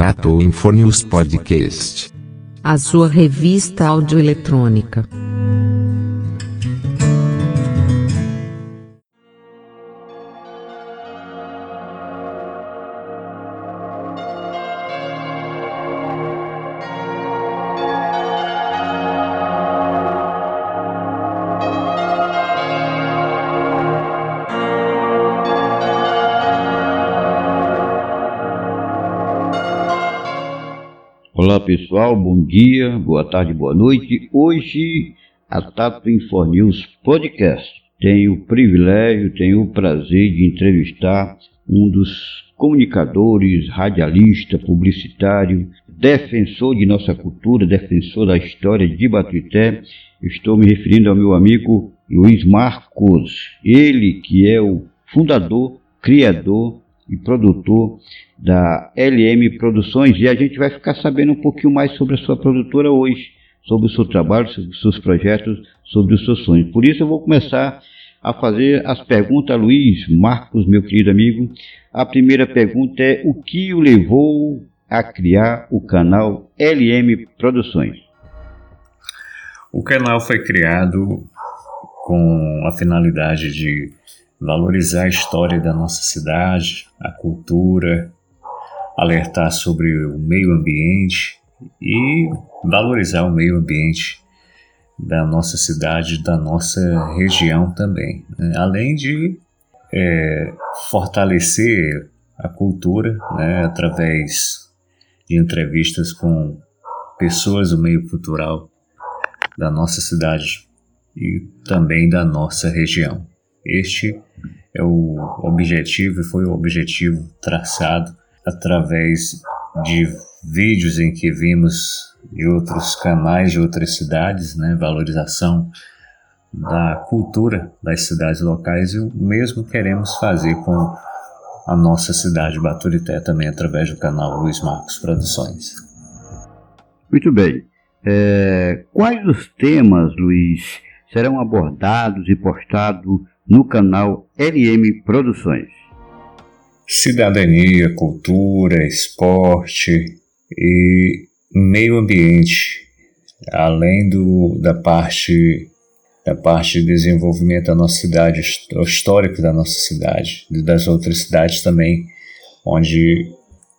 Tato 0.00 0.40
Infornews 0.40 1.02
Podcast. 1.02 2.10
A 2.64 2.78
sua 2.78 3.06
revista 3.06 3.86
audioeletrônica. 3.86 5.06
Olá 31.42 31.58
pessoal, 31.58 32.14
bom 32.14 32.44
dia, 32.44 32.98
boa 32.98 33.24
tarde, 33.24 33.54
boa 33.54 33.74
noite. 33.74 34.28
Hoje 34.30 35.14
a 35.48 35.62
Tato 35.62 36.06
News 36.50 36.84
Podcast 37.02 37.66
tenho 37.98 38.34
o 38.34 38.40
privilégio, 38.44 39.32
tenho 39.32 39.62
o 39.62 39.68
prazer 39.68 40.34
de 40.34 40.44
entrevistar 40.44 41.38
um 41.66 41.88
dos 41.88 42.44
comunicadores, 42.58 43.70
radialista, 43.70 44.58
publicitário, 44.58 45.70
defensor 45.88 46.76
de 46.76 46.84
nossa 46.84 47.14
cultura, 47.14 47.66
defensor 47.66 48.26
da 48.26 48.36
história 48.36 48.86
de 48.86 49.08
Batuité. 49.08 49.80
Estou 50.22 50.58
me 50.58 50.66
referindo 50.66 51.08
ao 51.08 51.16
meu 51.16 51.32
amigo 51.32 51.90
Luiz 52.10 52.44
Marcos, 52.44 53.32
ele 53.64 54.20
que 54.20 54.46
é 54.46 54.60
o 54.60 54.84
fundador, 55.06 55.80
criador 56.02 56.82
e 57.10 57.16
produtor 57.16 57.98
da 58.38 58.92
LM 58.96 59.58
Produções 59.58 60.16
e 60.16 60.28
a 60.28 60.34
gente 60.34 60.56
vai 60.56 60.70
ficar 60.70 60.94
sabendo 60.94 61.32
um 61.32 61.40
pouquinho 61.40 61.74
mais 61.74 61.92
sobre 61.96 62.14
a 62.14 62.18
sua 62.18 62.36
produtora 62.36 62.90
hoje, 62.90 63.32
sobre 63.64 63.86
o 63.86 63.90
seu 63.90 64.04
trabalho, 64.04 64.48
sobre 64.48 64.70
os 64.70 64.80
seus 64.80 64.98
projetos, 65.00 65.58
sobre 65.84 66.14
os 66.14 66.24
seus 66.24 66.44
sonhos. 66.44 66.70
Por 66.70 66.88
isso 66.88 67.02
eu 67.02 67.08
vou 67.08 67.20
começar 67.20 67.82
a 68.22 68.32
fazer 68.32 68.86
as 68.86 69.02
perguntas 69.02 69.56
a 69.56 69.58
Luiz 69.58 70.08
Marcos, 70.08 70.66
meu 70.66 70.82
querido 70.82 71.10
amigo. 71.10 71.52
A 71.92 72.06
primeira 72.06 72.46
pergunta 72.46 73.02
é 73.02 73.22
o 73.24 73.34
que 73.34 73.74
o 73.74 73.80
levou 73.80 74.62
a 74.88 75.02
criar 75.02 75.66
o 75.70 75.80
canal 75.80 76.50
LM 76.58 77.26
Produções? 77.38 77.96
O 79.72 79.82
canal 79.82 80.20
foi 80.20 80.42
criado 80.44 81.24
com 82.04 82.62
a 82.66 82.72
finalidade 82.72 83.52
de 83.52 83.92
valorizar 84.40 85.02
a 85.02 85.08
história 85.08 85.60
da 85.60 85.72
nossa 85.72 86.02
cidade, 86.02 86.86
a 86.98 87.10
cultura, 87.10 88.12
alertar 88.96 89.50
sobre 89.52 90.06
o 90.06 90.18
meio 90.18 90.52
ambiente 90.52 91.38
e 91.80 92.30
valorizar 92.64 93.24
o 93.24 93.30
meio 93.30 93.58
ambiente 93.58 94.20
da 94.98 95.24
nossa 95.24 95.56
cidade, 95.56 96.22
da 96.22 96.36
nossa 96.36 97.14
região 97.14 97.72
também. 97.72 98.24
Né? 98.38 98.52
Além 98.56 98.94
de 98.94 99.38
é, 99.92 100.52
fortalecer 100.90 102.10
a 102.38 102.48
cultura 102.48 103.18
né, 103.36 103.64
através 103.64 104.70
de 105.28 105.38
entrevistas 105.38 106.12
com 106.12 106.58
pessoas 107.18 107.70
do 107.70 107.78
meio 107.78 108.08
cultural 108.08 108.70
da 109.58 109.70
nossa 109.70 110.00
cidade 110.00 110.66
e 111.14 111.40
também 111.66 112.08
da 112.08 112.24
nossa 112.24 112.70
região. 112.70 113.29
Este 113.64 114.20
é 114.74 114.82
o 114.82 115.16
objetivo 115.42 116.20
e 116.20 116.24
foi 116.24 116.44
o 116.44 116.52
objetivo 116.52 117.28
traçado 117.42 118.16
através 118.46 119.42
de 119.84 120.08
vídeos 120.44 120.98
em 120.98 121.12
que 121.12 121.30
vimos 121.30 122.16
de 122.32 122.46
outros 122.46 122.94
canais 122.96 123.52
de 123.52 123.60
outras 123.60 123.96
cidades, 123.96 124.56
né, 124.56 124.76
valorização 124.78 125.70
da 126.52 127.04
cultura 127.08 127.72
das 127.82 128.02
cidades 128.02 128.40
locais 128.40 128.92
e 128.92 128.98
o 128.98 129.10
mesmo 129.14 129.64
queremos 129.64 130.16
fazer 130.16 130.54
com 130.56 130.94
a 131.66 131.76
nossa 131.76 132.12
cidade 132.12 132.60
Baturité 132.60 133.20
também 133.20 133.48
através 133.48 133.90
do 133.90 133.96
canal 133.96 134.40
Luiz 134.40 134.60
Marcos 134.60 134.98
Produções. 134.98 135.76
Muito 137.10 137.30
bem. 137.30 137.64
É, 138.04 138.84
quais 138.92 139.24
os 139.26 139.46
temas, 139.54 140.12
Luiz, 140.16 140.80
serão 141.12 141.40
abordados 141.40 142.28
e 142.28 142.34
postados 142.34 143.20
no 143.50 143.64
canal 143.64 144.28
LM 144.38 145.02
Produções. 145.04 145.68
Cidadania, 146.86 147.92
cultura, 147.96 148.86
esporte 148.86 150.20
e 150.56 151.26
meio 151.52 151.98
ambiente, 151.98 152.86
além 153.52 154.08
do, 154.08 154.56
da 154.60 154.72
parte 154.72 155.66
da 156.24 156.34
parte 156.34 156.80
de 156.80 156.86
desenvolvimento 156.86 157.66
da 157.66 157.74
nossa 157.74 157.96
cidade, 157.96 158.42
o 158.74 158.82
histórico 158.82 159.40
da 159.40 159.52
nossa 159.52 159.72
cidade, 159.72 160.46
e 160.50 160.62
das 160.62 160.86
outras 160.86 161.22
cidades 161.22 161.62
também, 161.62 162.06
onde 162.64 163.32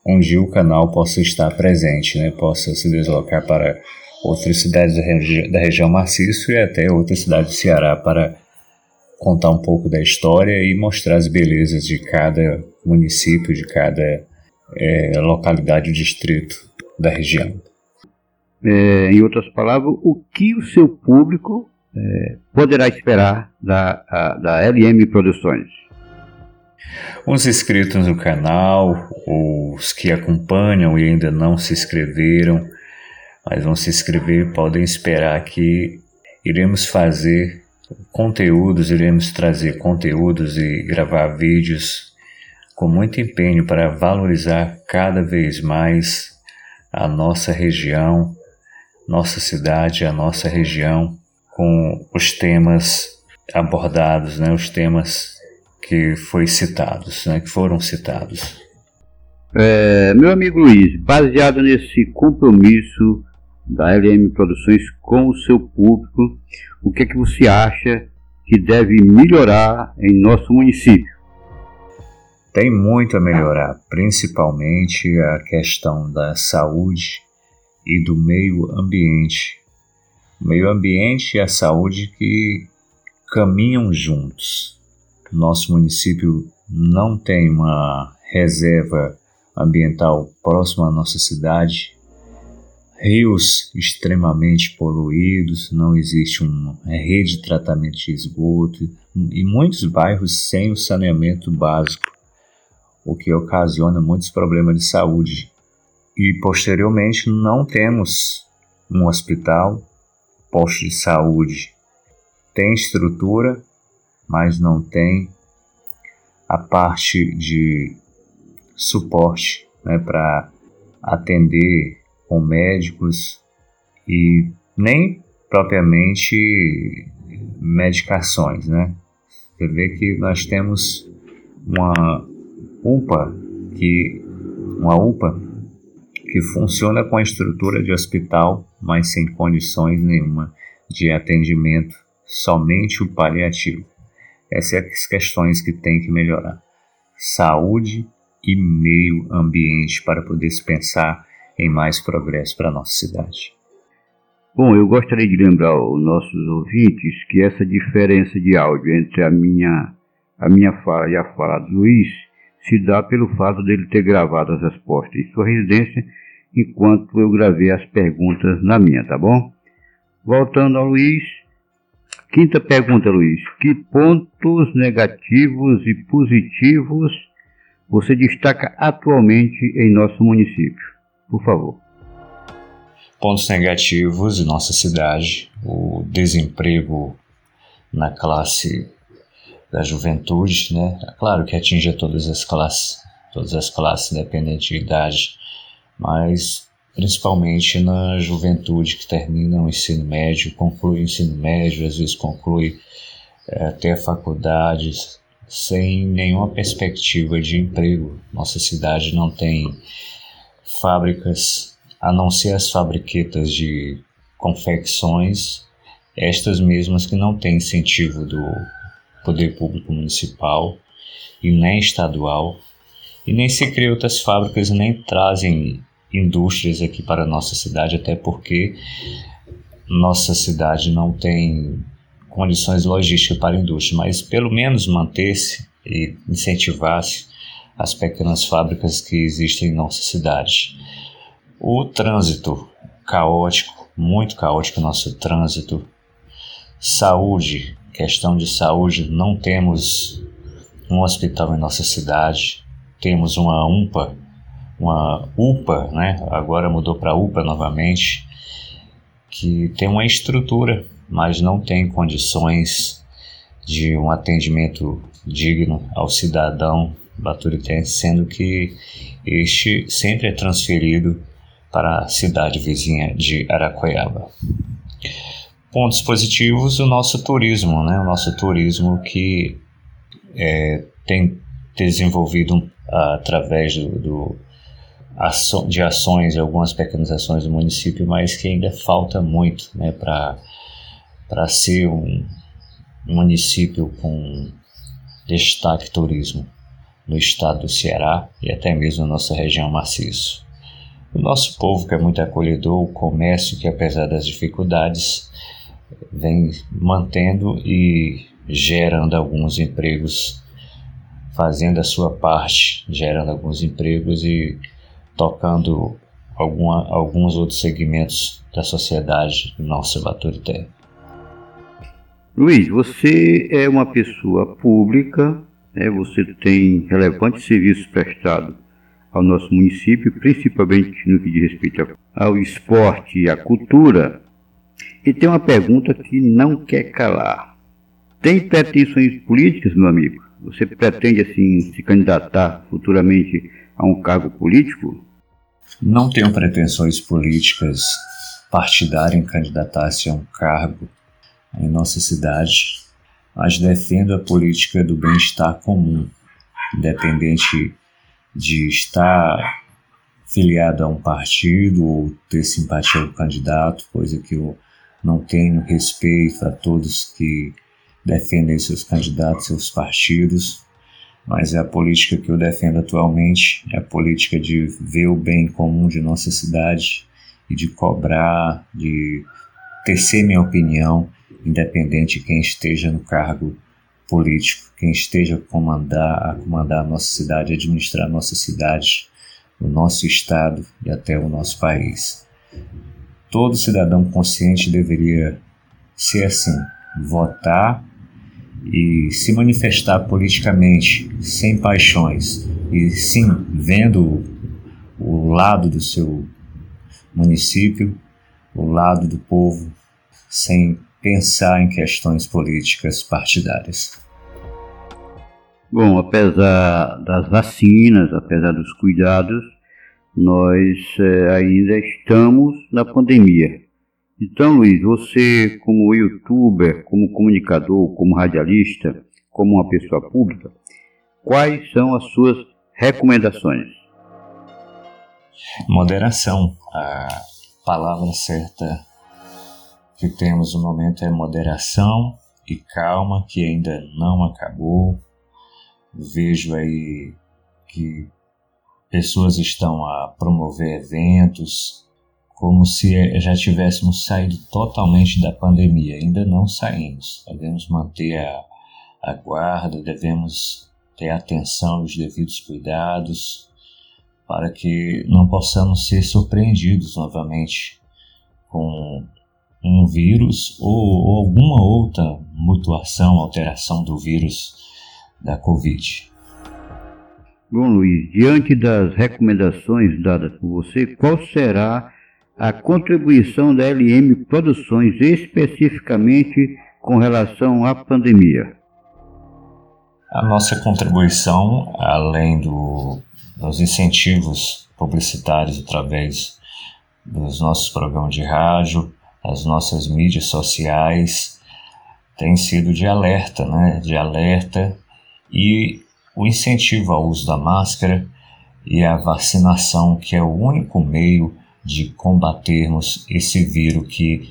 onde 0.04 0.38
o 0.38 0.48
canal 0.48 0.92
possa 0.92 1.22
estar 1.22 1.52
presente, 1.52 2.18
né? 2.18 2.32
possa 2.32 2.74
se 2.74 2.90
deslocar 2.90 3.46
para 3.46 3.80
outras 4.24 4.58
cidades 4.58 4.96
da, 4.96 5.02
regi 5.04 5.48
da 5.52 5.60
região 5.60 5.88
maciço 5.88 6.52
e 6.52 6.58
até 6.58 6.92
outras 6.92 7.20
cidades 7.20 7.52
do 7.52 7.56
Ceará 7.58 7.96
para 7.96 8.36
contar 9.22 9.52
um 9.52 9.62
pouco 9.62 9.88
da 9.88 10.02
história 10.02 10.52
e 10.52 10.76
mostrar 10.76 11.16
as 11.16 11.28
belezas 11.28 11.86
de 11.86 12.00
cada 12.00 12.64
município, 12.84 13.54
de 13.54 13.68
cada 13.68 14.24
é, 14.76 15.12
localidade, 15.18 15.92
distrito 15.92 16.56
da 16.98 17.12
região. 17.12 17.62
É, 18.64 19.12
em 19.12 19.22
outras 19.22 19.48
palavras, 19.50 19.94
o 20.02 20.20
que 20.34 20.56
o 20.56 20.64
seu 20.64 20.90
público 20.90 21.70
é, 21.96 22.38
poderá 22.52 22.88
esperar 22.88 23.52
da, 23.62 24.04
a, 24.10 24.38
da 24.38 24.62
LM 24.68 25.06
Produções? 25.06 25.68
Os 27.28 27.46
inscritos 27.46 28.08
no 28.08 28.18
canal, 28.18 29.08
os 29.28 29.94
que 29.94 30.12
acompanham 30.12 30.98
e 30.98 31.04
ainda 31.04 31.30
não 31.30 31.60
se 31.60 31.74
inscreveram, 31.74 32.68
mas 33.48 33.64
vão 33.64 33.76
se 33.76 33.92
inscrever, 33.92 34.52
podem 34.52 34.82
esperar 34.82 35.44
que 35.44 36.00
iremos 36.44 36.88
fazer 36.88 37.61
conteúdos, 38.12 38.92
iremos 38.92 39.32
trazer 39.32 39.78
conteúdos 39.78 40.58
e 40.58 40.84
gravar 40.84 41.36
vídeos 41.38 42.12
com 42.76 42.88
muito 42.88 43.22
empenho 43.22 43.66
para 43.66 43.90
valorizar 43.90 44.78
cada 44.88 45.22
vez 45.22 45.62
mais 45.62 46.32
a 46.92 47.08
nossa 47.08 47.52
região, 47.52 48.36
nossa 49.08 49.40
cidade, 49.40 50.06
a 50.06 50.12
nossa 50.12 50.50
região, 50.50 51.18
com 51.52 52.08
os 52.14 52.32
temas 52.32 53.08
abordados, 53.54 54.40
né, 54.40 54.52
os 54.52 54.70
temas 54.70 55.36
que 55.82 56.16
foi 56.16 56.48
citados, 56.48 57.26
né, 57.26 57.40
que 57.40 57.50
foram 57.50 57.80
citados. 57.80 58.62
É, 59.54 60.14
meu 60.14 60.32
amigo 60.32 60.60
Luiz, 60.60 61.00
baseado 61.02 61.62
nesse 61.62 62.06
compromisso 62.14 63.24
da 63.72 63.96
LM 63.96 64.30
Produções 64.32 64.84
com 65.02 65.30
o 65.30 65.36
seu 65.36 65.60
público, 65.60 66.38
o 66.84 66.92
que 66.92 67.04
é 67.04 67.06
que 67.06 67.16
você 67.16 67.48
acha 67.48 68.06
que 68.46 68.60
deve 68.60 69.02
melhorar 69.02 69.94
em 69.98 70.20
nosso 70.20 70.52
município? 70.52 71.10
Tem 72.54 72.70
muito 72.70 73.16
a 73.16 73.22
melhorar, 73.22 73.80
principalmente 73.90 75.08
a 75.20 75.40
questão 75.44 76.12
da 76.12 76.36
saúde 76.36 77.22
e 77.88 78.04
do 78.04 78.14
meio 78.14 78.70
ambiente. 78.78 79.62
O 80.42 80.50
meio 80.50 80.70
ambiente 80.70 81.38
e 81.38 81.40
a 81.40 81.48
saúde 81.48 82.12
que 82.18 82.68
caminham 83.32 83.94
juntos. 83.94 84.78
Nosso 85.32 85.72
município 85.72 86.46
não 86.70 87.18
tem 87.18 87.50
uma 87.50 88.14
reserva 88.34 89.18
ambiental 89.56 90.30
próxima 90.44 90.90
à 90.90 90.92
nossa 90.92 91.18
cidade 91.18 92.01
rios 93.02 93.72
extremamente 93.74 94.76
poluídos, 94.78 95.72
não 95.72 95.96
existe 95.96 96.44
uma 96.44 96.78
rede 96.86 97.38
de 97.38 97.42
tratamento 97.42 97.98
de 97.98 98.12
esgoto 98.14 98.88
e 99.16 99.44
muitos 99.44 99.84
bairros 99.86 100.48
sem 100.48 100.72
o 100.72 100.78
saneamento 100.78 101.52
básico, 101.52 102.06
o 103.04 103.16
que 103.16 103.34
ocasiona 103.34 104.00
muitos 104.00 104.30
problemas 104.30 104.78
de 104.78 104.86
saúde. 104.86 105.52
E 106.16 106.38
posteriormente 106.42 107.30
não 107.30 107.66
temos 107.66 108.46
um 108.90 109.08
hospital, 109.08 109.82
posto 110.52 110.82
de 110.82 110.92
saúde. 110.92 111.74
Tem 112.54 112.74
estrutura, 112.74 113.64
mas 114.28 114.60
não 114.60 114.82
tem 114.82 115.30
a 116.48 116.58
parte 116.58 117.34
de 117.34 117.96
suporte 118.76 119.68
né, 119.84 119.98
para 119.98 120.52
atender 121.02 122.01
com 122.32 122.40
médicos 122.40 123.42
e 124.08 124.48
nem 124.78 125.22
propriamente 125.50 127.06
medicações, 127.60 128.70
né? 128.70 128.96
Você 129.58 129.68
vê 129.68 129.90
que 129.90 130.18
nós 130.18 130.46
temos 130.46 131.12
uma 131.68 132.26
UPA 132.82 133.36
que 133.76 134.24
uma 134.80 134.96
UPA 134.96 135.38
que 136.32 136.42
funciona 136.54 137.04
com 137.04 137.18
a 137.18 137.22
estrutura 137.22 137.84
de 137.84 137.92
hospital, 137.92 138.66
mas 138.82 139.12
sem 139.12 139.28
condições 139.34 140.02
nenhuma 140.02 140.54
de 140.90 141.12
atendimento, 141.12 141.98
somente 142.26 143.04
o 143.04 143.10
paliativo. 143.10 143.84
Essas 144.50 144.70
são 144.70 144.80
as 144.80 145.06
questões 145.06 145.62
que 145.62 145.74
tem 145.74 146.00
que 146.00 146.10
melhorar. 146.10 146.64
Saúde 147.18 148.08
e 148.42 148.56
meio 148.56 149.28
ambiente 149.30 150.02
para 150.02 150.22
poder 150.22 150.50
se 150.50 150.64
pensar 150.64 151.30
em 151.62 151.70
mais 151.70 152.02
progresso 152.04 152.58
para 152.58 152.70
a 152.70 152.72
nossa 152.72 152.92
cidade. 152.92 153.54
Bom, 154.56 154.76
eu 154.76 154.88
gostaria 154.88 155.28
de 155.28 155.38
lembrar 155.38 155.70
aos 155.70 156.02
nossos 156.02 156.48
ouvintes 156.48 157.24
que 157.30 157.42
essa 157.42 157.66
diferença 157.66 158.40
de 158.40 158.58
áudio 158.58 158.96
entre 158.96 159.24
a 159.24 159.30
minha, 159.30 159.94
a 160.40 160.50
minha 160.50 160.74
fala 160.82 161.08
e 161.10 161.16
a 161.16 161.24
fala 161.36 161.60
do 161.60 161.72
Luiz 161.72 162.08
se 162.68 162.80
dá 162.80 163.02
pelo 163.04 163.30
fato 163.36 163.64
dele 163.64 163.88
ter 163.88 164.02
gravado 164.02 164.54
as 164.54 164.62
respostas 164.62 165.16
em 165.16 165.32
sua 165.32 165.46
residência 165.46 166.04
enquanto 166.56 167.20
eu 167.20 167.30
gravei 167.30 167.72
as 167.72 167.86
perguntas 167.86 168.62
na 168.64 168.78
minha, 168.78 169.04
tá 169.06 169.18
bom? 169.18 169.54
Voltando 170.26 170.78
ao 170.78 170.90
Luiz. 170.90 171.24
Quinta 172.32 172.60
pergunta, 172.60 173.10
Luiz. 173.10 173.42
Que 173.60 173.74
pontos 173.74 174.76
negativos 174.76 175.86
e 175.88 175.94
positivos 176.10 177.12
você 177.90 178.16
destaca 178.16 178.74
atualmente 178.78 179.66
em 179.78 179.94
nosso 179.94 180.24
município? 180.24 181.01
Por 181.32 181.42
favor. 181.46 181.78
Pontos 183.22 183.48
negativos 183.48 184.40
em 184.40 184.44
nossa 184.44 184.74
cidade: 184.74 185.50
o 185.64 186.04
desemprego 186.08 187.16
na 187.92 188.12
classe 188.12 188.92
da 189.72 189.82
juventude, 189.82 190.74
né? 190.74 191.00
É 191.08 191.12
claro 191.14 191.46
que 191.46 191.56
atinge 191.56 191.94
todas 191.94 192.28
as 192.28 192.44
classes, 192.44 192.98
todas 193.34 193.56
as 193.56 193.70
classes, 193.70 194.12
independente 194.12 194.70
de 194.74 194.84
idade, 194.84 195.36
mas 195.98 196.68
principalmente 196.94 197.80
na 197.80 198.20
juventude 198.20 198.98
que 198.98 199.08
termina 199.08 199.62
o 199.62 199.70
ensino 199.70 200.04
médio, 200.04 200.54
conclui 200.56 201.00
o 201.00 201.04
ensino 201.04 201.38
médio, 201.38 201.88
às 201.88 201.98
vezes 201.98 202.16
conclui 202.16 202.78
é, 203.48 203.68
até 203.68 203.94
a 203.94 203.98
faculdade, 203.98 204.92
sem 205.48 206.06
nenhuma 206.06 206.50
perspectiva 206.50 207.40
de 207.40 207.58
emprego. 207.58 208.20
Nossa 208.34 208.60
cidade 208.60 209.16
não 209.16 209.32
tem 209.32 209.74
fábricas, 210.80 211.78
a 212.00 212.12
não 212.12 212.30
ser 212.30 212.54
as 212.54 212.70
fabriquetas 212.70 213.52
de 213.52 214.00
confecções, 214.38 215.66
estas 216.16 216.60
mesmas 216.60 217.06
que 217.06 217.16
não 217.16 217.38
têm 217.38 217.58
incentivo 217.58 218.26
do 218.26 218.44
poder 219.24 219.58
público 219.58 219.94
municipal 219.94 220.78
e 221.42 221.52
nem 221.52 221.80
estadual, 221.80 222.60
e 223.26 223.34
nem 223.34 223.48
se 223.48 223.72
cria 223.72 223.92
outras 223.92 224.20
fábricas 224.20 224.70
nem 224.70 225.02
trazem 225.04 225.84
indústrias 226.14 226.82
aqui 226.82 227.04
para 227.04 227.24
a 227.24 227.28
nossa 227.28 227.56
cidade, 227.56 227.96
até 227.96 228.16
porque 228.16 228.76
nossa 229.88 230.34
cidade 230.34 230.92
não 230.92 231.12
tem 231.12 231.84
condições 232.30 232.86
logísticas 232.86 233.38
para 233.38 233.56
a 233.56 233.60
indústria, 233.60 233.98
mas 233.98 234.22
pelo 234.22 234.50
menos 234.50 234.88
manter-se 234.88 235.68
e 235.86 236.16
incentivar-se 236.28 237.31
as 237.78 237.94
pequenas 237.94 238.46
fábricas 238.46 239.02
que 239.02 239.16
existem 239.18 239.70
em 239.70 239.74
nossa 239.74 240.02
cidade. 240.02 240.78
O 241.60 241.86
trânsito 241.86 242.70
caótico, 243.06 243.90
muito 243.96 244.36
caótico 244.36 244.82
nosso 244.82 245.16
trânsito. 245.18 245.88
Saúde, 246.80 247.78
questão 247.94 248.36
de 248.36 248.48
saúde, 248.48 249.10
não 249.10 249.36
temos 249.36 250.24
um 250.90 251.02
hospital 251.02 251.56
em 251.56 251.60
nossa 251.60 251.84
cidade, 251.84 252.64
temos 253.00 253.38
uma 253.38 253.66
UMPA 253.66 254.16
uma 254.82 255.30
UPA, 255.38 255.90
né? 255.92 256.20
agora 256.32 256.68
mudou 256.68 256.96
para 256.96 257.14
UPA 257.14 257.44
novamente, 257.44 258.28
que 259.30 259.70
tem 259.78 259.88
uma 259.88 260.04
estrutura, 260.04 260.84
mas 261.08 261.40
não 261.40 261.62
tem 261.62 261.88
condições 261.88 263.06
de 263.64 263.96
um 263.96 264.10
atendimento 264.10 265.02
digno 265.26 265.88
ao 265.96 266.10
cidadão 266.10 266.96
baturitense, 267.18 267.92
sendo 267.92 268.26
que 268.26 268.76
este 269.26 269.86
sempre 269.90 270.28
é 270.28 270.32
transferido 270.32 271.22
para 271.72 272.00
a 272.00 272.08
cidade 272.08 272.60
vizinha 272.60 273.14
de 273.16 273.46
Araquaiaba. 273.50 274.30
Pontos 275.72 276.02
positivos, 276.02 276.80
o 276.80 276.86
nosso 276.86 277.24
turismo, 277.24 277.84
né? 277.84 278.00
o 278.00 278.04
nosso 278.04 278.36
turismo 278.36 279.02
que 279.02 279.58
é, 280.36 280.84
tem 281.06 281.40
desenvolvido 281.78 282.70
através 282.90 283.78
do, 283.78 283.90
do 284.00 284.36
de 285.68 285.82
ações, 285.82 286.36
algumas 286.36 286.74
pequenas 286.74 287.12
ações 287.12 287.44
do 287.44 287.52
município, 287.52 288.08
mas 288.08 288.36
que 288.36 288.48
ainda 288.48 288.72
falta 288.72 289.22
muito 289.22 289.70
né, 289.76 289.92
para 289.92 291.48
ser 291.48 291.88
um 291.88 292.26
município 293.06 293.94
com 294.02 294.50
destaque 295.28 295.92
turismo 295.92 296.48
no 297.08 297.18
estado 297.18 297.62
do 297.62 297.70
Ceará 297.70 298.30
e 298.42 298.52
até 298.52 298.74
mesmo 298.74 299.04
na 299.04 299.14
nossa 299.14 299.36
região 299.36 299.70
maciço. 299.70 300.46
O 301.14 301.20
nosso 301.20 301.58
povo, 301.58 301.88
que 301.88 301.94
é 301.94 301.98
muito 301.98 302.22
acolhedor, 302.22 302.84
o 302.84 302.88
comércio, 302.88 303.60
que 303.60 303.68
apesar 303.68 304.08
das 304.08 304.26
dificuldades, 304.26 305.30
vem 306.12 306.52
mantendo 306.72 307.58
e 307.66 308.26
gerando 308.48 309.16
alguns 309.16 309.60
empregos, 309.60 310.42
fazendo 311.36 311.80
a 311.80 311.84
sua 311.84 312.12
parte, 312.12 312.86
gerando 312.90 313.32
alguns 313.32 313.62
empregos 313.62 314.24
e 314.24 314.58
tocando 315.18 315.98
alguma, 316.36 316.88
alguns 316.88 317.36
outros 317.36 317.60
segmentos 317.60 318.44
da 318.54 318.64
sociedade 318.64 319.54
nossa 319.60 320.02
Baturité. 320.02 320.68
Luiz, 322.36 322.70
você 322.70 323.50
é 323.52 323.68
uma 323.68 323.86
pessoa 323.86 324.56
pública, 324.56 325.42
né, 325.74 325.90
você 325.90 326.24
tem 326.36 326.88
relevantes 326.90 327.46
serviços 327.46 327.86
prestados 327.88 328.56
ao 329.12 329.22
nosso 329.22 329.54
município, 329.54 330.12
principalmente 330.12 331.10
no 331.10 331.20
que 331.20 331.32
diz 331.32 331.52
respeito 331.52 331.98
ao 332.16 332.38
esporte 332.38 333.20
e 333.20 333.30
à 333.30 333.36
cultura. 333.36 334.22
E 335.06 335.14
tem 335.14 335.28
uma 335.28 335.40
pergunta 335.40 335.94
que 335.94 336.20
não 336.22 336.66
quer 336.66 336.92
calar. 336.92 337.58
Tem 338.22 338.40
pretensões 338.48 339.20
políticas, 339.24 339.76
meu 339.76 339.88
amigo? 339.88 340.24
Você 340.42 340.66
pretende, 340.66 341.22
assim, 341.22 341.62
se 341.62 341.84
candidatar 341.84 342.66
futuramente 342.70 343.50
a 343.76 343.86
um 343.86 344.02
cargo 344.02 344.30
político? 344.30 345.04
Não 345.82 346.10
tenho 346.10 346.32
pretensões 346.32 347.00
políticas 347.00 347.84
partidárias 348.50 349.22
em 349.22 349.26
candidatar-se 349.26 350.10
a 350.10 350.14
um 350.14 350.26
cargo 350.34 350.88
em 351.60 351.68
nossa 351.68 352.00
cidade, 352.00 352.81
mas 353.36 353.58
defendo 353.58 354.14
a 354.14 354.20
política 354.20 354.84
do 354.84 354.96
bem-estar 354.96 355.56
comum, 355.62 356.08
independente 356.78 357.74
de 358.36 358.68
estar 358.68 359.62
filiado 360.26 360.84
a 360.84 360.88
um 360.88 361.02
partido 361.02 361.84
ou 361.86 362.14
ter 362.30 362.44
simpatia 362.44 363.02
ao 363.02 363.14
candidato, 363.14 363.86
coisa 363.92 364.20
que 364.20 364.36
eu 364.36 364.58
não 365.04 365.20
tenho 365.20 365.62
respeito 365.62 366.46
a 366.46 366.52
todos 366.52 367.14
que 367.18 367.54
defendem 368.06 368.58
seus 368.58 368.84
candidatos, 368.84 369.48
seus 369.48 369.70
partidos, 369.70 370.64
mas 371.28 371.54
é 371.54 371.60
a 371.60 371.64
política 371.64 372.18
que 372.18 372.30
eu 372.30 372.38
defendo 372.38 372.80
atualmente, 372.80 373.66
é 373.74 373.78
a 373.78 373.82
política 373.82 374.40
de 374.40 374.66
ver 374.80 375.08
o 375.08 375.16
bem 375.16 375.48
comum 375.48 375.88
de 375.88 376.02
nossa 376.02 376.32
cidade 376.32 377.06
e 377.50 377.56
de 377.56 377.68
cobrar, 377.68 378.66
de 378.74 379.24
tecer 379.86 380.26
minha 380.26 380.42
opinião, 380.42 381.10
independente 381.46 382.20
de 382.20 382.26
quem 382.26 382.40
esteja 382.40 382.92
no 382.92 383.00
cargo 383.00 383.56
político, 384.08 384.72
quem 384.78 384.92
esteja 384.92 385.36
a 385.36 385.40
comandar, 385.40 386.32
a 386.32 386.36
comandar 386.36 386.84
a 386.84 386.88
nossa 386.88 387.08
cidade, 387.08 387.54
administrar 387.54 388.08
a 388.08 388.10
nossa 388.10 388.36
cidade, 388.36 389.08
o 389.60 389.68
nosso 389.68 390.06
estado 390.06 390.66
e 390.86 390.92
até 390.92 391.18
o 391.18 391.30
nosso 391.30 391.60
país. 391.60 392.28
Todo 393.30 393.56
cidadão 393.56 394.04
consciente 394.04 394.70
deveria 394.70 395.40
ser 395.96 396.26
assim, 396.26 396.56
votar 397.02 397.84
e 398.66 399.10
se 399.12 399.32
manifestar 399.34 400.00
politicamente 400.02 401.10
sem 401.22 401.58
paixões 401.58 402.48
e 402.72 402.90
sim 402.92 403.28
vendo 403.50 404.24
o 405.00 405.32
lado 405.32 405.70
do 405.70 405.80
seu 405.80 406.28
município, 407.14 407.98
o 408.54 408.66
lado 408.66 409.08
do 409.08 409.18
povo, 409.18 409.72
sem 410.30 410.78
pensar 411.02 411.62
em 411.62 411.70
questões 411.70 412.28
políticas 412.28 413.02
partidárias. 413.02 414.00
Bom, 415.72 415.98
apesar 415.98 416.98
das 417.04 417.30
vacinas, 417.30 418.14
apesar 418.14 418.52
dos 418.52 418.72
cuidados, 418.74 419.42
nós 420.16 420.78
é, 421.00 421.36
ainda 421.36 421.78
estamos 421.80 422.56
na 422.72 422.84
pandemia. 422.84 423.62
Então, 424.20 424.58
Luiz, 424.58 424.82
você, 424.82 425.58
como 425.64 425.96
youtuber, 425.96 426.84
como 426.84 427.12
comunicador, 427.12 427.96
como 427.96 428.16
radialista, 428.16 429.04
como 429.32 429.56
uma 429.56 429.70
pessoa 429.70 430.02
pública, 430.12 430.52
quais 431.24 431.72
são 431.72 431.96
as 431.96 432.04
suas 432.12 432.38
recomendações? 432.74 433.68
Moderação. 435.68 436.56
A 436.74 437.08
palavra 437.66 438.12
certa 438.14 438.91
que 440.02 440.10
temos 440.10 440.56
no 440.56 440.64
momento 440.64 441.06
é 441.06 441.12
moderação 441.12 442.18
e 442.50 442.56
calma, 442.56 443.24
que 443.30 443.46
ainda 443.46 443.80
não 443.96 444.24
acabou. 444.24 445.00
Vejo 445.94 446.56
aí 446.56 447.14
que 447.68 448.10
pessoas 448.90 449.38
estão 449.38 449.86
a 449.86 450.08
promover 450.08 450.82
eventos 450.82 451.88
como 452.34 452.66
se 452.66 453.20
já 453.20 453.36
tivéssemos 453.36 454.04
saído 454.04 454.36
totalmente 454.52 455.22
da 455.22 455.32
pandemia. 455.32 455.98
Ainda 455.98 456.26
não 456.26 456.48
saímos. 456.48 457.24
Devemos 457.28 457.70
manter 457.70 458.18
a, 458.18 458.44
a 459.04 459.14
guarda, 459.14 459.84
devemos 459.84 460.68
ter 460.98 461.10
atenção 461.10 461.82
e 461.82 461.86
os 461.86 461.96
devidos 461.96 462.40
cuidados 462.40 463.52
para 464.28 464.52
que 464.52 465.06
não 465.08 465.28
possamos 465.28 465.88
ser 465.88 466.02
surpreendidos 466.02 466.96
novamente 466.96 467.80
com 468.50 469.06
um 469.64 469.86
vírus 469.86 470.58
ou, 470.60 470.70
ou 470.70 471.18
alguma 471.26 471.62
outra 471.62 472.20
mutuação, 472.34 473.18
alteração 473.18 473.84
do 473.84 473.98
vírus 473.98 474.56
da 475.22 475.38
Covid. 475.38 476.12
Bom, 477.52 477.68
Luiz, 477.68 478.12
diante 478.12 478.56
das 478.56 478.96
recomendações 478.96 480.02
dadas 480.02 480.32
por 480.40 480.64
você, 480.64 480.88
qual 480.96 481.22
será 481.28 481.92
a 482.38 482.54
contribuição 482.54 483.54
da 483.56 483.66
LM 483.70 484.26
Produções 484.26 484.96
especificamente 485.00 486.58
com 486.82 486.98
relação 486.98 487.66
à 487.66 487.76
pandemia? 487.76 488.56
A 490.12 490.26
nossa 490.26 490.62
contribuição, 490.62 491.76
além 491.78 492.42
do, 492.42 493.00
dos 493.38 493.62
incentivos 493.62 494.70
publicitários 494.78 495.60
através 495.60 496.40
dos 497.06 497.40
nossos 497.42 497.70
programas 497.70 498.16
de 498.16 498.24
rádio, 498.24 498.94
as 499.24 499.46
nossas 499.46 499.88
mídias 499.88 500.26
sociais, 500.26 501.40
tem 502.18 502.36
sido 502.36 502.74
de 502.74 502.86
alerta, 502.86 503.46
né? 503.46 503.80
De 503.84 503.96
alerta 503.96 504.78
e 505.32 505.82
o 506.16 506.28
incentivo 506.28 506.92
ao 506.92 507.08
uso 507.08 507.26
da 507.26 507.38
máscara 507.38 508.06
e 508.66 508.84
a 508.84 508.98
vacinação, 508.98 509.96
que 509.96 510.16
é 510.16 510.22
o 510.22 510.32
único 510.32 510.80
meio 510.84 511.34
de 511.64 511.90
combatermos 511.90 513.06
esse 513.10 513.46
vírus 513.46 513.88
que 513.88 514.30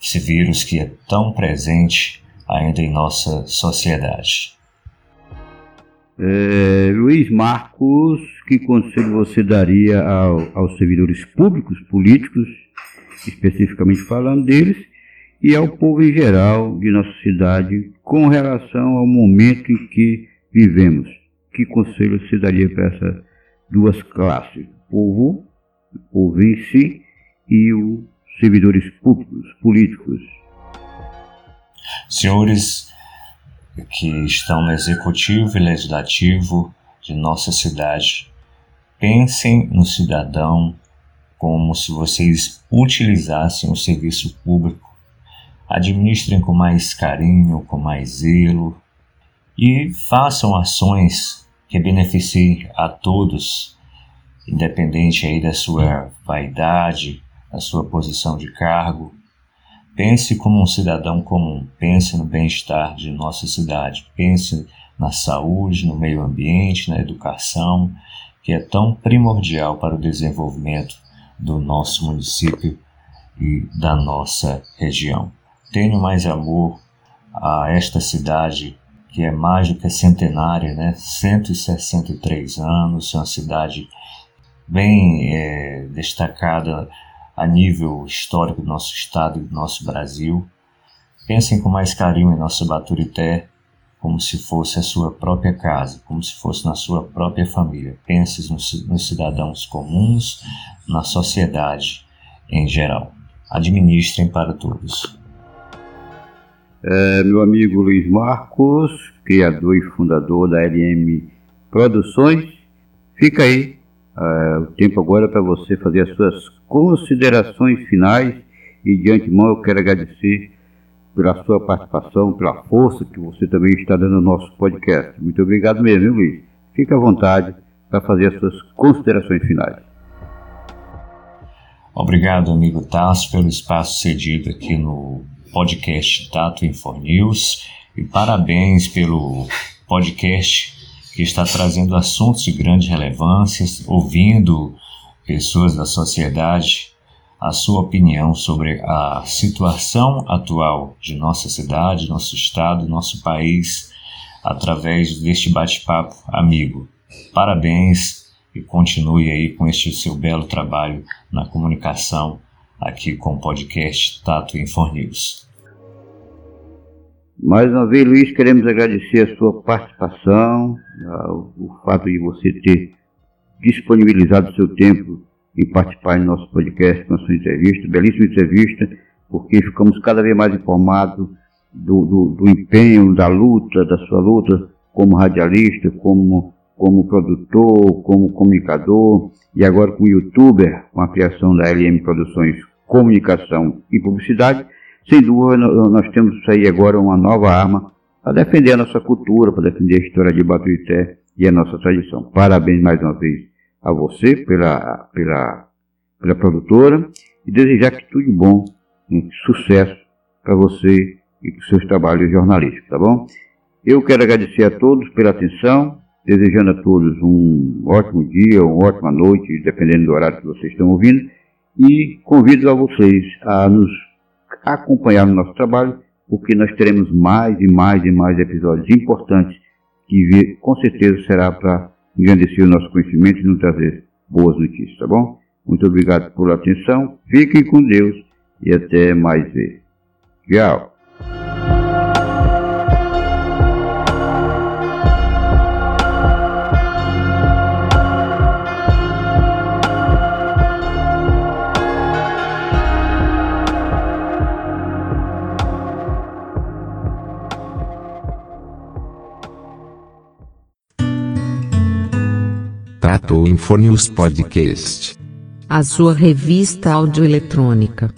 esse 0.00 0.18
vírus 0.18 0.62
que 0.62 0.78
é 0.78 0.90
tão 1.08 1.32
presente 1.32 2.22
ainda 2.48 2.80
em 2.80 2.90
nossa 2.90 3.44
sociedade. 3.46 4.56
É, 6.18 6.92
Luiz 6.94 7.30
Marcos, 7.30 8.20
que 8.46 8.58
conselho 8.60 9.12
você 9.12 9.42
daria 9.42 10.02
ao, 10.02 10.48
aos 10.54 10.76
servidores 10.78 11.24
públicos, 11.26 11.78
políticos, 11.88 12.48
especificamente 13.26 14.00
falando 14.02 14.44
deles, 14.44 14.76
e 15.40 15.54
ao 15.54 15.68
povo 15.68 16.02
em 16.02 16.12
geral 16.12 16.78
de 16.78 16.90
nossa 16.90 17.12
cidade 17.22 17.92
com 18.02 18.26
relação 18.28 18.96
ao 18.98 19.06
momento 19.06 19.70
em 19.70 19.86
que 19.88 20.28
vivemos? 20.52 21.08
Que 21.54 21.64
conselho 21.66 22.20
você 22.20 22.38
daria 22.38 22.68
para 22.68 22.86
essas 22.88 23.24
duas 23.70 24.02
classes? 24.02 24.66
O 24.66 24.90
povo, 24.90 25.46
o 25.94 25.98
povo 26.12 26.42
em 26.42 26.56
si 26.66 27.02
e 27.48 27.72
os 27.72 28.04
servidores 28.40 28.88
públicos, 29.00 29.46
políticos. 29.62 30.20
Senhores 32.08 32.88
que 33.90 34.08
estão 34.24 34.62
no 34.62 34.72
executivo 34.72 35.56
e 35.56 35.60
legislativo 35.60 36.74
de 37.00 37.14
nossa 37.14 37.52
cidade, 37.52 38.30
pensem 38.98 39.68
no 39.68 39.84
cidadão 39.84 40.74
como 41.38 41.72
se 41.74 41.92
vocês 41.92 42.62
utilizassem 42.70 43.70
o 43.70 43.76
serviço 43.76 44.36
público. 44.44 44.88
Administrem 45.68 46.40
com 46.40 46.52
mais 46.52 46.92
carinho, 46.92 47.64
com 47.66 47.78
mais 47.78 48.18
zelo 48.18 48.76
e 49.56 49.92
façam 50.08 50.56
ações 50.56 51.46
que 51.68 51.78
beneficiem 51.78 52.68
a 52.74 52.88
todos, 52.88 53.76
independente 54.46 55.26
aí 55.26 55.40
da 55.40 55.52
sua 55.52 56.10
vaidade, 56.24 57.22
da 57.52 57.60
sua 57.60 57.84
posição 57.84 58.36
de 58.36 58.50
cargo. 58.52 59.14
Pense 59.94 60.36
como 60.36 60.62
um 60.62 60.66
cidadão 60.66 61.22
comum, 61.22 61.66
pense 61.78 62.16
no 62.16 62.24
bem-estar 62.24 62.94
de 62.94 63.10
nossa 63.10 63.46
cidade, 63.46 64.06
pense 64.16 64.66
na 64.98 65.12
saúde, 65.12 65.86
no 65.86 65.96
meio 65.96 66.22
ambiente, 66.22 66.88
na 66.88 66.98
educação, 66.98 67.92
que 68.42 68.52
é 68.52 68.58
tão 68.58 68.94
primordial 68.94 69.76
para 69.76 69.94
o 69.94 70.00
desenvolvimento 70.00 70.96
do 71.38 71.58
nosso 71.58 72.06
município 72.06 72.78
e 73.40 73.68
da 73.78 73.94
nossa 73.94 74.62
região. 74.76 75.30
Tenho 75.72 76.00
mais 76.00 76.26
amor 76.26 76.80
a 77.32 77.70
esta 77.70 78.00
cidade 78.00 78.78
que 79.10 79.22
é 79.22 79.30
que 79.30 79.88
centenária, 79.88 80.74
né? 80.74 80.94
163 80.96 82.58
anos, 82.58 83.14
é 83.14 83.18
uma 83.18 83.26
cidade 83.26 83.88
bem 84.66 85.34
é, 85.34 85.86
destacada 85.86 86.88
a 87.36 87.46
nível 87.46 88.04
histórico 88.04 88.60
do 88.60 88.68
nosso 88.68 88.94
estado 88.94 89.38
e 89.38 89.42
do 89.44 89.54
nosso 89.54 89.84
Brasil. 89.84 90.46
Pensem 91.26 91.60
com 91.60 91.68
mais 91.68 91.94
carinho 91.94 92.32
em 92.32 92.38
nosso 92.38 92.66
Baturité, 92.66 93.48
como 93.98 94.20
se 94.20 94.38
fosse 94.38 94.78
a 94.78 94.82
sua 94.82 95.10
própria 95.10 95.52
casa, 95.52 96.00
como 96.06 96.22
se 96.22 96.40
fosse 96.40 96.64
na 96.64 96.74
sua 96.74 97.02
própria 97.02 97.46
família. 97.46 97.96
Pense 98.06 98.50
nos, 98.52 98.86
nos 98.86 99.08
cidadãos 99.08 99.66
comuns, 99.66 100.44
na 100.88 101.02
sociedade 101.02 102.04
em 102.50 102.66
geral. 102.68 103.12
Administrem 103.50 104.28
para 104.28 104.52
todos. 104.52 105.18
É, 106.82 107.24
meu 107.24 107.42
amigo 107.42 107.82
Luiz 107.82 108.08
Marcos, 108.08 109.12
criador 109.24 109.76
e 109.76 109.82
fundador 109.90 110.48
da 110.48 110.62
LM 110.62 111.28
Produções, 111.70 112.52
fica 113.16 113.42
aí 113.42 113.76
é, 114.16 114.58
o 114.58 114.66
tempo 114.66 115.00
agora 115.00 115.28
para 115.28 115.40
você 115.40 115.76
fazer 115.76 116.02
as 116.02 116.16
suas 116.16 116.48
considerações 116.68 117.86
finais 117.88 118.34
e 118.84 118.96
de 118.96 119.10
antemão 119.10 119.48
eu 119.48 119.60
quero 119.60 119.80
agradecer 119.80 120.52
pela 121.14 121.44
sua 121.44 121.64
participação, 121.64 122.32
pela 122.34 122.62
força 122.64 123.04
que 123.04 123.18
você 123.18 123.46
também 123.46 123.72
está 123.74 123.96
dando 123.96 124.16
ao 124.16 124.22
nosso 124.22 124.52
podcast. 124.56 125.20
Muito 125.20 125.42
obrigado 125.42 125.82
mesmo, 125.82 126.04
hein, 126.04 126.10
Luiz? 126.10 126.44
Fique 126.74 126.94
à 126.94 126.96
vontade 126.96 127.54
para 127.90 128.00
fazer 128.00 128.28
as 128.28 128.38
suas 128.38 128.62
considerações 128.74 129.42
finais. 129.42 129.76
Obrigado, 131.94 132.52
amigo 132.52 132.84
Tasso, 132.84 133.30
pelo 133.32 133.48
espaço 133.48 134.00
cedido 134.00 134.50
aqui 134.50 134.76
no 134.76 135.22
podcast 135.52 136.30
Tato 136.30 136.64
News 137.00 137.68
e 137.96 138.04
parabéns 138.04 138.86
pelo 138.86 139.48
podcast 139.88 140.78
que 141.14 141.22
está 141.22 141.42
trazendo 141.42 141.96
assuntos 141.96 142.44
de 142.44 142.52
grande 142.52 142.88
relevância, 142.88 143.66
ouvindo 143.88 144.76
pessoas 145.26 145.74
da 145.74 145.84
sociedade 145.84 146.92
a 147.40 147.52
sua 147.52 147.80
opinião 147.82 148.34
sobre 148.34 148.80
a 148.82 149.22
situação 149.24 150.24
atual 150.28 150.96
de 151.00 151.14
nossa 151.14 151.48
cidade, 151.48 152.08
nosso 152.08 152.34
estado, 152.34 152.88
nosso 152.88 153.22
país, 153.22 153.92
através 154.42 155.20
deste 155.20 155.52
bate-papo 155.52 156.16
amigo. 156.28 156.88
Parabéns 157.32 158.34
e 158.54 158.60
continue 158.60 159.30
aí 159.30 159.50
com 159.50 159.68
este 159.68 159.92
seu 159.92 160.16
belo 160.16 160.44
trabalho 160.44 161.04
na 161.30 161.46
comunicação 161.46 162.40
aqui 162.80 163.16
com 163.16 163.34
o 163.34 163.40
podcast 163.40 164.22
Tato 164.24 164.56
News. 164.56 165.48
Mais 167.40 167.70
uma 167.70 167.86
vez, 167.86 168.04
Luiz, 168.04 168.32
queremos 168.32 168.66
agradecer 168.66 169.30
a 169.30 169.36
sua 169.36 169.62
participação, 169.62 170.76
o 171.56 171.72
fato 171.84 172.06
de 172.06 172.18
você 172.18 172.52
ter 172.60 172.94
disponibilizado 173.60 174.50
o 174.50 174.54
seu 174.54 174.74
tempo 174.74 175.27
em 175.58 175.66
participar 175.70 176.20
do 176.20 176.24
nosso 176.24 176.48
podcast 176.52 177.04
com 177.04 177.14
a 177.14 177.18
sua 177.18 177.34
entrevista, 177.34 177.88
belíssima 177.88 178.26
entrevista, 178.26 178.88
porque 179.28 179.60
ficamos 179.60 179.98
cada 180.00 180.22
vez 180.22 180.36
mais 180.36 180.54
informados 180.54 181.28
do, 181.72 182.04
do, 182.06 182.36
do 182.38 182.48
empenho, 182.48 183.12
da 183.14 183.26
luta, 183.26 183.84
da 183.84 183.98
sua 184.06 184.20
luta 184.20 184.70
como 184.92 185.16
radialista, 185.16 185.90
como, 185.90 186.54
como 186.76 187.08
produtor, 187.08 188.02
como 188.04 188.32
comunicador 188.32 189.32
e 189.54 189.64
agora 189.64 189.92
como 189.92 190.08
youtuber, 190.08 190.84
com 190.92 191.00
a 191.00 191.08
criação 191.08 191.56
da 191.56 191.68
LM 191.68 192.00
Produções 192.02 192.56
Comunicação 192.86 193.82
e 193.90 194.00
Publicidade. 194.00 194.64
Sem 195.08 195.22
dúvida, 195.22 195.56
nós 195.56 196.08
temos 196.10 196.36
aí 196.48 196.68
agora 196.68 197.00
uma 197.00 197.16
nova 197.16 197.50
arma 197.50 197.92
para 198.22 198.44
defender 198.44 198.72
a 198.72 198.76
nossa 198.76 199.00
cultura, 199.00 199.52
para 199.52 199.70
defender 199.70 200.02
a 200.02 200.06
história 200.06 200.32
de 200.32 200.44
Batuité 200.44 201.18
e 201.36 201.48
a 201.48 201.52
nossa 201.52 201.78
tradição. 201.78 202.22
Parabéns 202.24 202.80
mais 202.80 203.00
uma 203.00 203.14
vez 203.14 203.57
a 203.82 203.92
você 203.92 204.36
pela, 204.36 205.08
pela, 205.12 205.68
pela 206.20 206.34
produtora 206.34 207.08
e 207.46 207.52
desejar 207.52 207.92
que 207.92 208.08
tudo 208.10 208.30
bom, 208.32 208.64
um 209.10 209.28
sucesso 209.46 209.96
para 210.42 210.54
você 210.54 211.18
e 211.42 211.52
para 211.52 211.60
os 211.60 211.68
seus 211.68 211.86
trabalhos 211.86 212.30
jornalísticos, 212.30 212.88
tá 212.88 212.98
bom? 212.98 213.26
Eu 213.84 214.02
quero 214.02 214.22
agradecer 214.22 214.64
a 214.64 214.78
todos 214.78 215.08
pela 215.10 215.30
atenção, 215.30 215.98
desejando 216.26 216.70
a 216.70 216.82
todos 216.82 217.16
um 217.22 217.82
ótimo 217.86 218.28
dia, 218.28 218.62
uma 218.62 218.88
ótima 218.88 219.10
noite, 219.10 219.62
dependendo 219.62 220.06
do 220.06 220.12
horário 220.12 220.40
que 220.40 220.46
vocês 220.46 220.72
estão 220.72 220.88
ouvindo, 220.90 221.30
e 221.78 222.18
convido 222.24 222.68
a 222.68 222.74
vocês 222.74 223.24
a 223.42 223.68
nos 223.68 223.90
acompanhar 224.64 225.26
no 225.26 225.34
nosso 225.34 225.54
trabalho, 225.54 226.00
porque 226.28 226.54
nós 226.54 226.74
teremos 226.76 227.10
mais 227.12 227.58
e 227.60 227.66
mais 227.66 228.04
e 228.04 228.10
mais 228.10 228.38
episódios 228.38 228.88
importantes 228.90 229.56
que 230.06 230.58
com 230.60 230.74
certeza 230.76 231.22
será 231.26 231.52
para 231.52 231.90
engrandecer 232.18 232.64
o 232.64 232.68
nosso 232.68 232.90
conhecimento 232.90 233.38
e 233.38 233.44
nos 233.44 233.60
trazer 233.60 234.04
boas 234.28 234.58
notícias, 234.58 234.98
tá 234.98 235.06
bom? 235.06 235.38
Muito 235.66 235.86
obrigado 235.86 236.34
pela 236.34 236.54
atenção, 236.54 237.18
fiquem 237.28 237.64
com 237.64 237.82
Deus 237.82 238.16
e 238.62 238.74
até 238.74 239.14
mais 239.14 239.52
ver. 239.52 239.82
Tchau! 240.50 240.97
Tratou 263.58 263.78
Infonews 263.78 264.08
Podcast. 264.08 265.18
A 265.68 265.82
sua 265.82 266.14
revista 266.14 266.92
audioeletrônica. 266.92 268.14